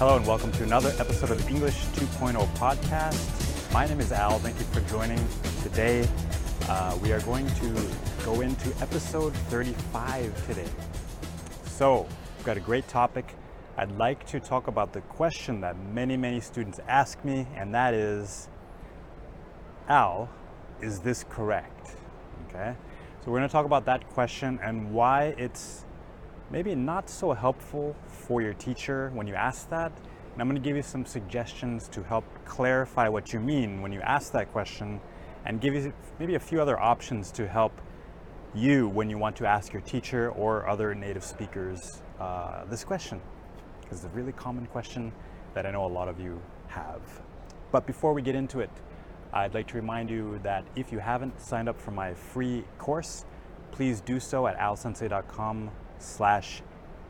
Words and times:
Hello 0.00 0.16
and 0.16 0.26
welcome 0.26 0.50
to 0.52 0.62
another 0.62 0.94
episode 0.98 1.30
of 1.30 1.46
English 1.46 1.76
2.0 1.88 2.32
podcast. 2.54 3.70
My 3.70 3.86
name 3.86 4.00
is 4.00 4.12
Al. 4.12 4.38
Thank 4.38 4.58
you 4.58 4.64
for 4.64 4.80
joining. 4.88 5.22
Today, 5.62 6.08
uh, 6.70 6.98
we 7.02 7.12
are 7.12 7.20
going 7.20 7.46
to 7.46 7.86
go 8.24 8.40
into 8.40 8.70
episode 8.80 9.34
35 9.50 10.46
today. 10.46 10.70
So, 11.66 12.06
we've 12.38 12.46
got 12.46 12.56
a 12.56 12.60
great 12.60 12.88
topic. 12.88 13.34
I'd 13.76 13.92
like 13.98 14.24
to 14.28 14.40
talk 14.40 14.68
about 14.68 14.94
the 14.94 15.02
question 15.02 15.60
that 15.60 15.78
many, 15.78 16.16
many 16.16 16.40
students 16.40 16.80
ask 16.88 17.22
me, 17.22 17.46
and 17.54 17.74
that 17.74 17.92
is 17.92 18.48
Al, 19.86 20.30
is 20.80 21.00
this 21.00 21.26
correct? 21.28 21.94
Okay, 22.48 22.74
so 23.22 23.30
we're 23.30 23.36
going 23.40 23.50
to 23.50 23.52
talk 23.52 23.66
about 23.66 23.84
that 23.84 24.08
question 24.08 24.58
and 24.62 24.94
why 24.94 25.34
it's 25.36 25.84
maybe 26.50 26.74
not 26.74 27.08
so 27.08 27.32
helpful 27.32 27.94
for 28.06 28.42
your 28.42 28.54
teacher 28.54 29.10
when 29.14 29.26
you 29.26 29.34
ask 29.34 29.68
that. 29.70 29.92
And 30.32 30.40
I'm 30.40 30.48
going 30.48 30.60
to 30.60 30.66
give 30.66 30.76
you 30.76 30.82
some 30.82 31.06
suggestions 31.06 31.88
to 31.88 32.02
help 32.02 32.24
clarify 32.44 33.08
what 33.08 33.32
you 33.32 33.40
mean 33.40 33.82
when 33.82 33.92
you 33.92 34.00
ask 34.00 34.32
that 34.32 34.52
question 34.52 35.00
and 35.44 35.60
give 35.60 35.74
you 35.74 35.92
maybe 36.18 36.34
a 36.34 36.40
few 36.40 36.60
other 36.60 36.78
options 36.78 37.30
to 37.32 37.46
help 37.46 37.80
you 38.54 38.88
when 38.88 39.08
you 39.08 39.16
want 39.16 39.36
to 39.36 39.46
ask 39.46 39.72
your 39.72 39.82
teacher 39.82 40.30
or 40.30 40.68
other 40.68 40.94
native 40.94 41.24
speakers 41.24 42.02
uh, 42.18 42.64
this 42.64 42.84
question. 42.84 43.20
Because 43.80 44.04
it's 44.04 44.12
a 44.12 44.16
really 44.16 44.32
common 44.32 44.66
question 44.66 45.12
that 45.54 45.66
I 45.66 45.70
know 45.70 45.84
a 45.84 45.86
lot 45.86 46.08
of 46.08 46.20
you 46.20 46.40
have. 46.68 47.00
But 47.70 47.86
before 47.86 48.12
we 48.12 48.22
get 48.22 48.34
into 48.34 48.60
it, 48.60 48.70
I'd 49.32 49.54
like 49.54 49.68
to 49.68 49.76
remind 49.76 50.10
you 50.10 50.40
that 50.42 50.64
if 50.74 50.90
you 50.90 50.98
haven't 50.98 51.40
signed 51.40 51.68
up 51.68 51.80
for 51.80 51.92
my 51.92 52.14
free 52.14 52.64
course, 52.78 53.24
please 53.70 54.00
do 54.00 54.18
so 54.18 54.48
at 54.48 54.58
alsensei.com 54.58 55.70
slash 56.00 56.62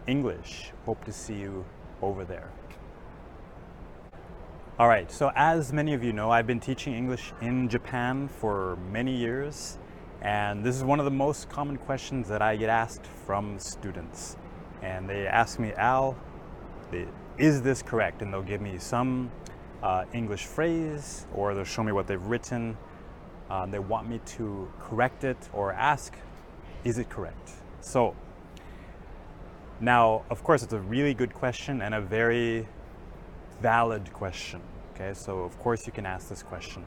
English. 0.06 0.72
Hope 0.86 1.04
to 1.04 1.12
see 1.12 1.34
you 1.34 1.64
over 2.02 2.24
there. 2.24 2.50
All 4.78 4.88
right, 4.88 5.10
so 5.10 5.30
as 5.34 5.72
many 5.72 5.92
of 5.92 6.02
you 6.02 6.12
know, 6.12 6.30
I've 6.30 6.46
been 6.46 6.60
teaching 6.60 6.94
English 6.94 7.32
in 7.42 7.68
Japan 7.68 8.28
for 8.28 8.76
many 8.90 9.14
years, 9.14 9.78
and 10.22 10.64
this 10.64 10.74
is 10.74 10.84
one 10.84 10.98
of 10.98 11.04
the 11.04 11.10
most 11.10 11.50
common 11.50 11.76
questions 11.76 12.28
that 12.28 12.40
I 12.40 12.56
get 12.56 12.70
asked 12.70 13.04
from 13.26 13.58
students. 13.58 14.36
And 14.82 15.08
they 15.08 15.26
ask 15.26 15.58
me, 15.58 15.72
Al, 15.74 16.16
is 17.38 17.62
this 17.62 17.82
correct? 17.82 18.22
And 18.22 18.32
they'll 18.32 18.42
give 18.42 18.60
me 18.60 18.78
some 18.78 19.30
uh, 19.82 20.04
English 20.12 20.46
phrase 20.46 21.26
or 21.34 21.54
they'll 21.54 21.64
show 21.64 21.82
me 21.82 21.92
what 21.92 22.06
they've 22.06 22.22
written. 22.22 22.76
Um, 23.50 23.70
they 23.70 23.78
want 23.78 24.08
me 24.08 24.20
to 24.36 24.70
correct 24.78 25.24
it 25.24 25.36
or 25.52 25.72
ask, 25.72 26.16
is 26.84 26.98
it 26.98 27.08
correct? 27.08 27.50
So 27.80 28.14
now, 29.80 30.24
of 30.28 30.44
course, 30.44 30.62
it's 30.62 30.74
a 30.74 30.78
really 30.78 31.14
good 31.14 31.32
question 31.32 31.80
and 31.80 31.94
a 31.94 32.02
very 32.02 32.68
valid 33.62 34.12
question. 34.12 34.60
Okay, 34.94 35.14
so 35.14 35.38
of 35.38 35.58
course 35.58 35.86
you 35.86 35.92
can 35.92 36.04
ask 36.04 36.28
this 36.28 36.42
question. 36.42 36.84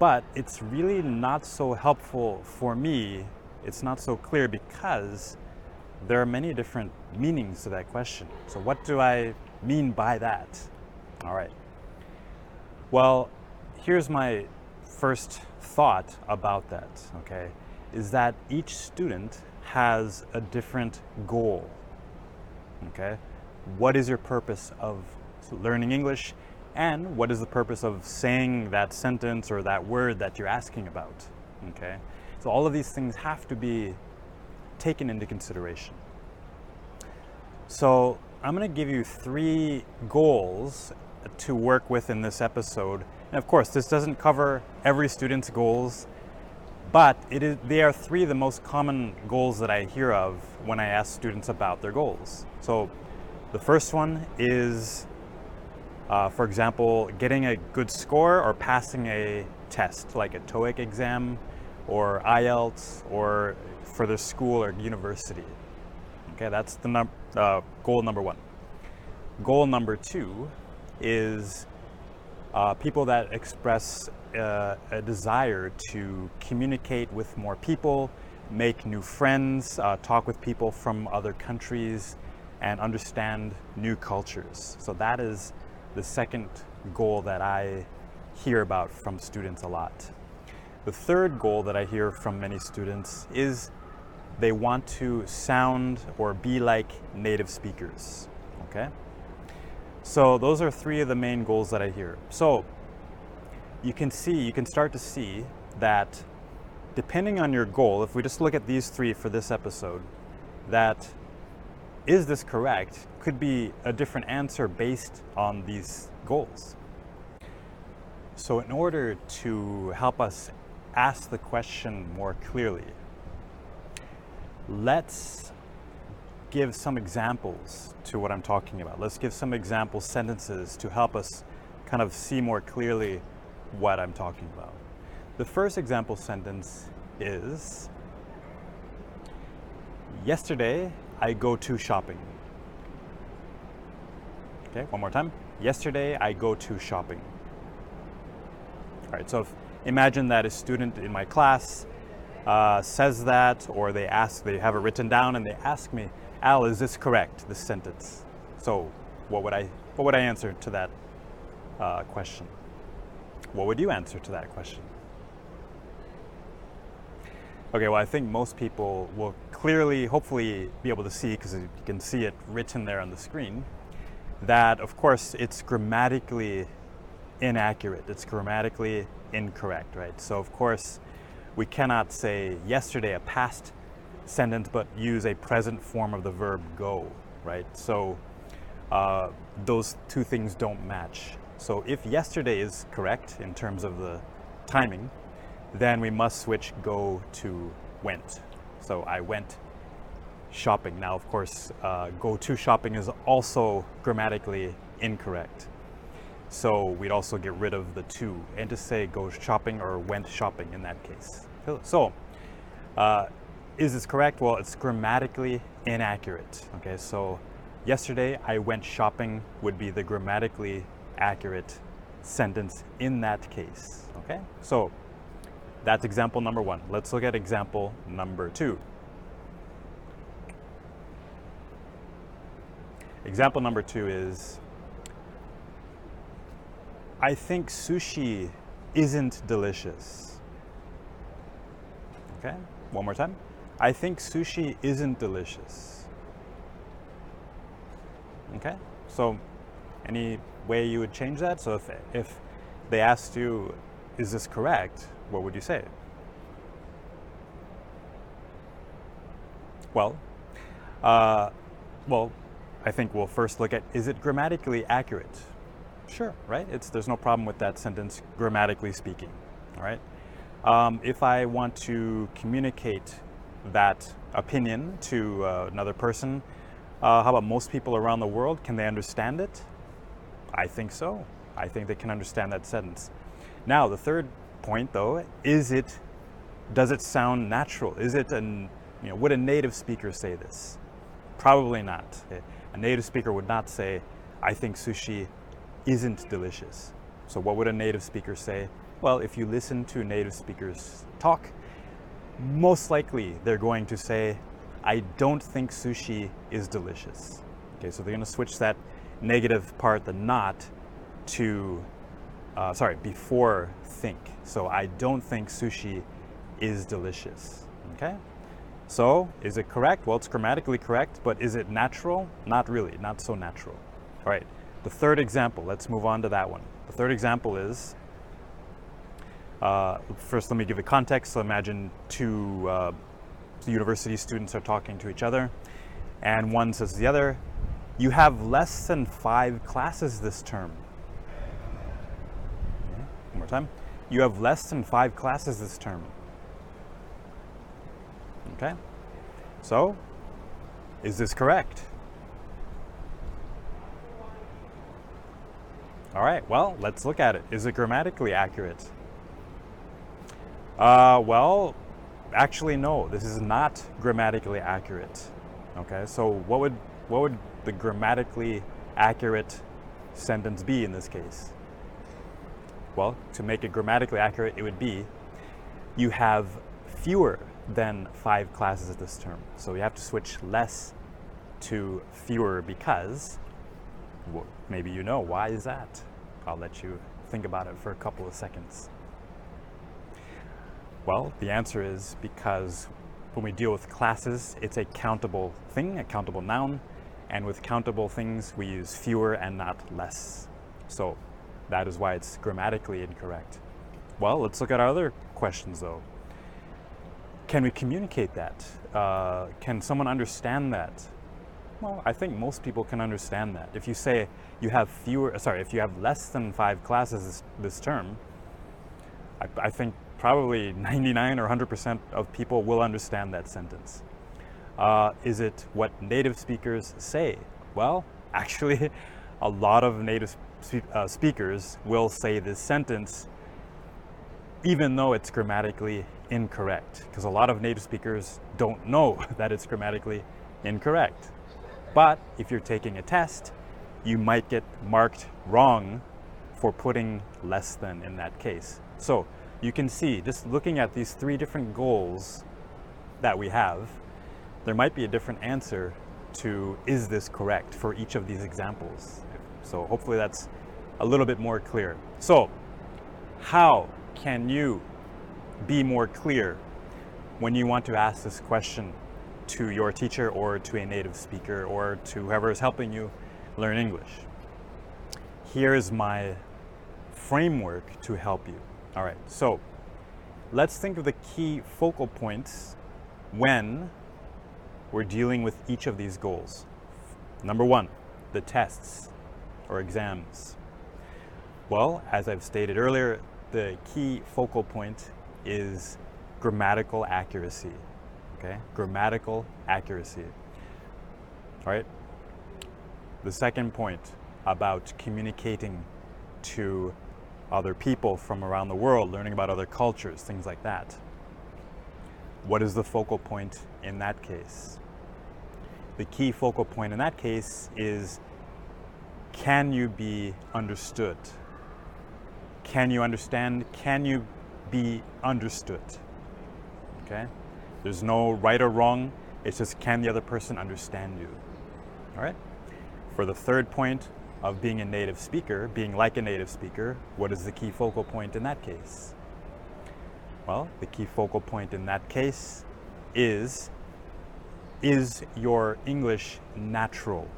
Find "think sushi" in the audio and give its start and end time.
237.34-238.50, 243.92-244.76, 294.54-295.26, 305.42-306.30, 315.22-316.02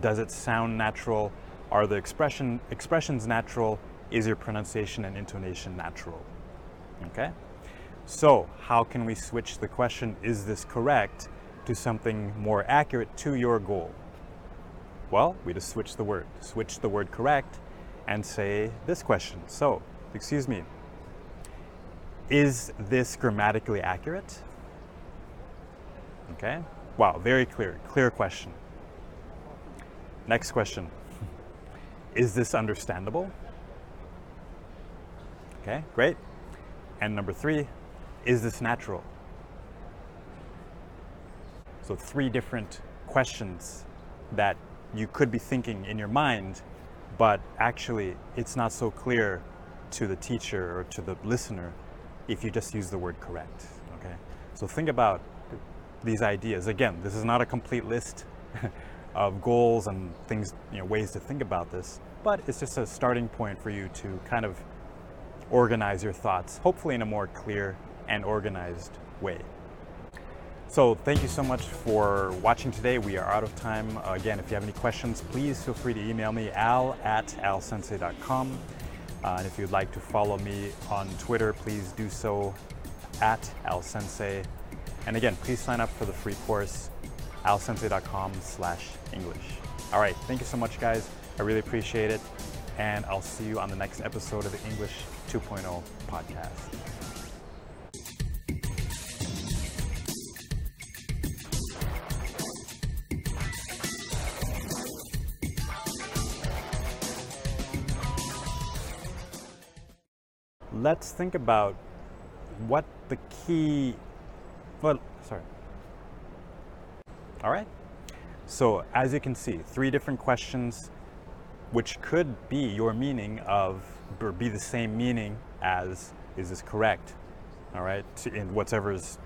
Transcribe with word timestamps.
Does 0.00 0.18
it 0.18 0.30
sound 0.30 0.76
natural? 0.76 1.32
Are 1.70 1.86
the 1.86 1.94
expression 1.94 2.60
expressions 2.70 3.26
natural? 3.26 3.78
Is 4.10 4.26
your 4.26 4.36
pronunciation 4.36 5.04
and 5.04 5.16
intonation 5.16 5.76
natural? 5.76 6.20
Okay? 7.06 7.30
So, 8.06 8.48
how 8.60 8.82
can 8.82 9.04
we 9.04 9.14
switch 9.14 9.58
the 9.58 9.68
question 9.68 10.16
is 10.22 10.44
this 10.44 10.64
correct 10.64 11.28
to 11.66 11.74
something 11.74 12.36
more 12.36 12.64
accurate 12.66 13.16
to 13.18 13.34
your 13.34 13.60
goal? 13.60 13.92
Well, 15.12 15.36
we 15.44 15.54
just 15.54 15.68
switch 15.68 15.96
the 15.96 16.04
word. 16.04 16.26
Switch 16.40 16.80
the 16.80 16.88
word 16.88 17.12
correct 17.12 17.60
and 18.08 18.26
say 18.26 18.72
this 18.86 19.02
question. 19.02 19.40
So, 19.46 19.80
excuse 20.14 20.48
me, 20.48 20.64
is 22.30 22.72
this 22.78 23.14
grammatically 23.14 23.80
accurate? 23.80 24.42
Okay. 26.32 26.60
Wow, 26.96 27.18
very 27.18 27.46
clear. 27.46 27.80
Clear 27.88 28.10
question. 28.10 28.52
Next 30.26 30.52
question. 30.52 30.90
Is 32.14 32.34
this 32.34 32.54
understandable? 32.54 33.30
Okay, 35.62 35.84
great. 35.94 36.16
And 37.00 37.14
number 37.14 37.32
three, 37.32 37.66
is 38.24 38.42
this 38.42 38.60
natural? 38.60 39.02
So, 41.82 41.94
three 41.96 42.28
different 42.28 42.80
questions 43.06 43.84
that 44.32 44.56
you 44.94 45.06
could 45.06 45.30
be 45.30 45.38
thinking 45.38 45.84
in 45.84 45.98
your 45.98 46.08
mind, 46.08 46.62
but 47.18 47.40
actually 47.58 48.16
it's 48.36 48.56
not 48.56 48.72
so 48.72 48.90
clear 48.90 49.42
to 49.92 50.06
the 50.06 50.16
teacher 50.16 50.78
or 50.78 50.84
to 50.84 51.00
the 51.00 51.16
listener 51.24 51.72
if 52.28 52.44
you 52.44 52.50
just 52.50 52.74
use 52.74 52.90
the 52.90 52.98
word 52.98 53.18
correct. 53.20 53.66
Okay, 53.98 54.14
so 54.54 54.66
think 54.66 54.88
about 54.88 55.20
these 56.04 56.22
ideas. 56.22 56.66
Again, 56.66 56.98
this 57.02 57.14
is 57.14 57.24
not 57.24 57.40
a 57.40 57.46
complete 57.46 57.84
list 57.84 58.24
of 59.14 59.42
goals 59.42 59.86
and 59.86 60.14
things, 60.26 60.54
you 60.72 60.78
know, 60.78 60.84
ways 60.84 61.10
to 61.12 61.20
think 61.20 61.42
about 61.42 61.70
this, 61.70 62.00
but 62.22 62.40
it's 62.46 62.60
just 62.60 62.78
a 62.78 62.86
starting 62.86 63.28
point 63.28 63.60
for 63.60 63.70
you 63.70 63.88
to 63.94 64.20
kind 64.24 64.44
of 64.44 64.56
organize 65.50 66.02
your 66.02 66.12
thoughts, 66.12 66.58
hopefully 66.58 66.94
in 66.94 67.02
a 67.02 67.06
more 67.06 67.26
clear 67.28 67.76
and 68.08 68.24
organized 68.24 68.92
way. 69.20 69.38
So 70.68 70.94
thank 70.94 71.20
you 71.22 71.28
so 71.28 71.42
much 71.42 71.62
for 71.62 72.30
watching 72.42 72.70
today. 72.70 72.98
We 72.98 73.16
are 73.16 73.28
out 73.28 73.42
of 73.42 73.54
time. 73.56 73.98
Again, 74.04 74.38
if 74.38 74.50
you 74.50 74.54
have 74.54 74.62
any 74.62 74.72
questions, 74.72 75.20
please 75.32 75.60
feel 75.62 75.74
free 75.74 75.94
to 75.94 76.00
email 76.00 76.30
me, 76.30 76.50
al 76.50 76.96
at 77.02 77.26
alsensei.com. 77.42 78.56
Uh, 79.24 79.34
and 79.38 79.46
if 79.46 79.58
you'd 79.58 79.72
like 79.72 79.90
to 79.92 79.98
follow 79.98 80.38
me 80.38 80.70
on 80.88 81.08
Twitter, 81.18 81.52
please 81.52 81.90
do 81.92 82.08
so 82.08 82.54
at 83.20 83.42
alsensei. 83.66 84.44
And 85.06 85.16
again, 85.16 85.36
please 85.42 85.58
sign 85.58 85.80
up 85.80 85.88
for 85.90 86.04
the 86.04 86.12
free 86.12 86.34
course, 86.46 86.90
alsensei.com 87.44 88.32
slash 88.40 88.88
English. 89.12 89.58
All 89.92 90.00
right, 90.00 90.16
thank 90.26 90.40
you 90.40 90.46
so 90.46 90.56
much, 90.56 90.78
guys. 90.80 91.08
I 91.38 91.42
really 91.42 91.60
appreciate 91.60 92.10
it. 92.10 92.20
And 92.78 93.04
I'll 93.06 93.22
see 93.22 93.44
you 93.44 93.58
on 93.58 93.68
the 93.68 93.76
next 93.76 94.00
episode 94.00 94.44
of 94.46 94.52
the 94.52 94.70
English 94.70 94.92
2.0 95.28 95.82
podcast. 96.06 96.90
let's 110.82 111.12
think 111.12 111.34
about 111.34 111.74
what 112.66 112.84
the 113.08 113.18
key 113.46 113.94
well 114.82 114.98
sorry. 115.22 115.42
All 117.42 117.50
right. 117.50 117.66
So 118.46 118.84
as 118.94 119.12
you 119.14 119.20
can 119.20 119.34
see 119.34 119.60
three 119.64 119.90
different 119.90 120.18
questions 120.18 120.90
which 121.72 122.00
could 122.02 122.48
be 122.48 122.58
your 122.58 122.92
meaning 122.92 123.38
of 123.40 123.82
or 124.20 124.32
be 124.32 124.48
the 124.48 124.58
same 124.58 124.96
meaning 124.96 125.38
as 125.62 126.12
is 126.36 126.50
this 126.50 126.62
correct? 126.62 127.14
All 127.74 127.82
right 127.82 128.04
in 128.26 128.52
whatever 128.54 128.92
is 128.92 129.18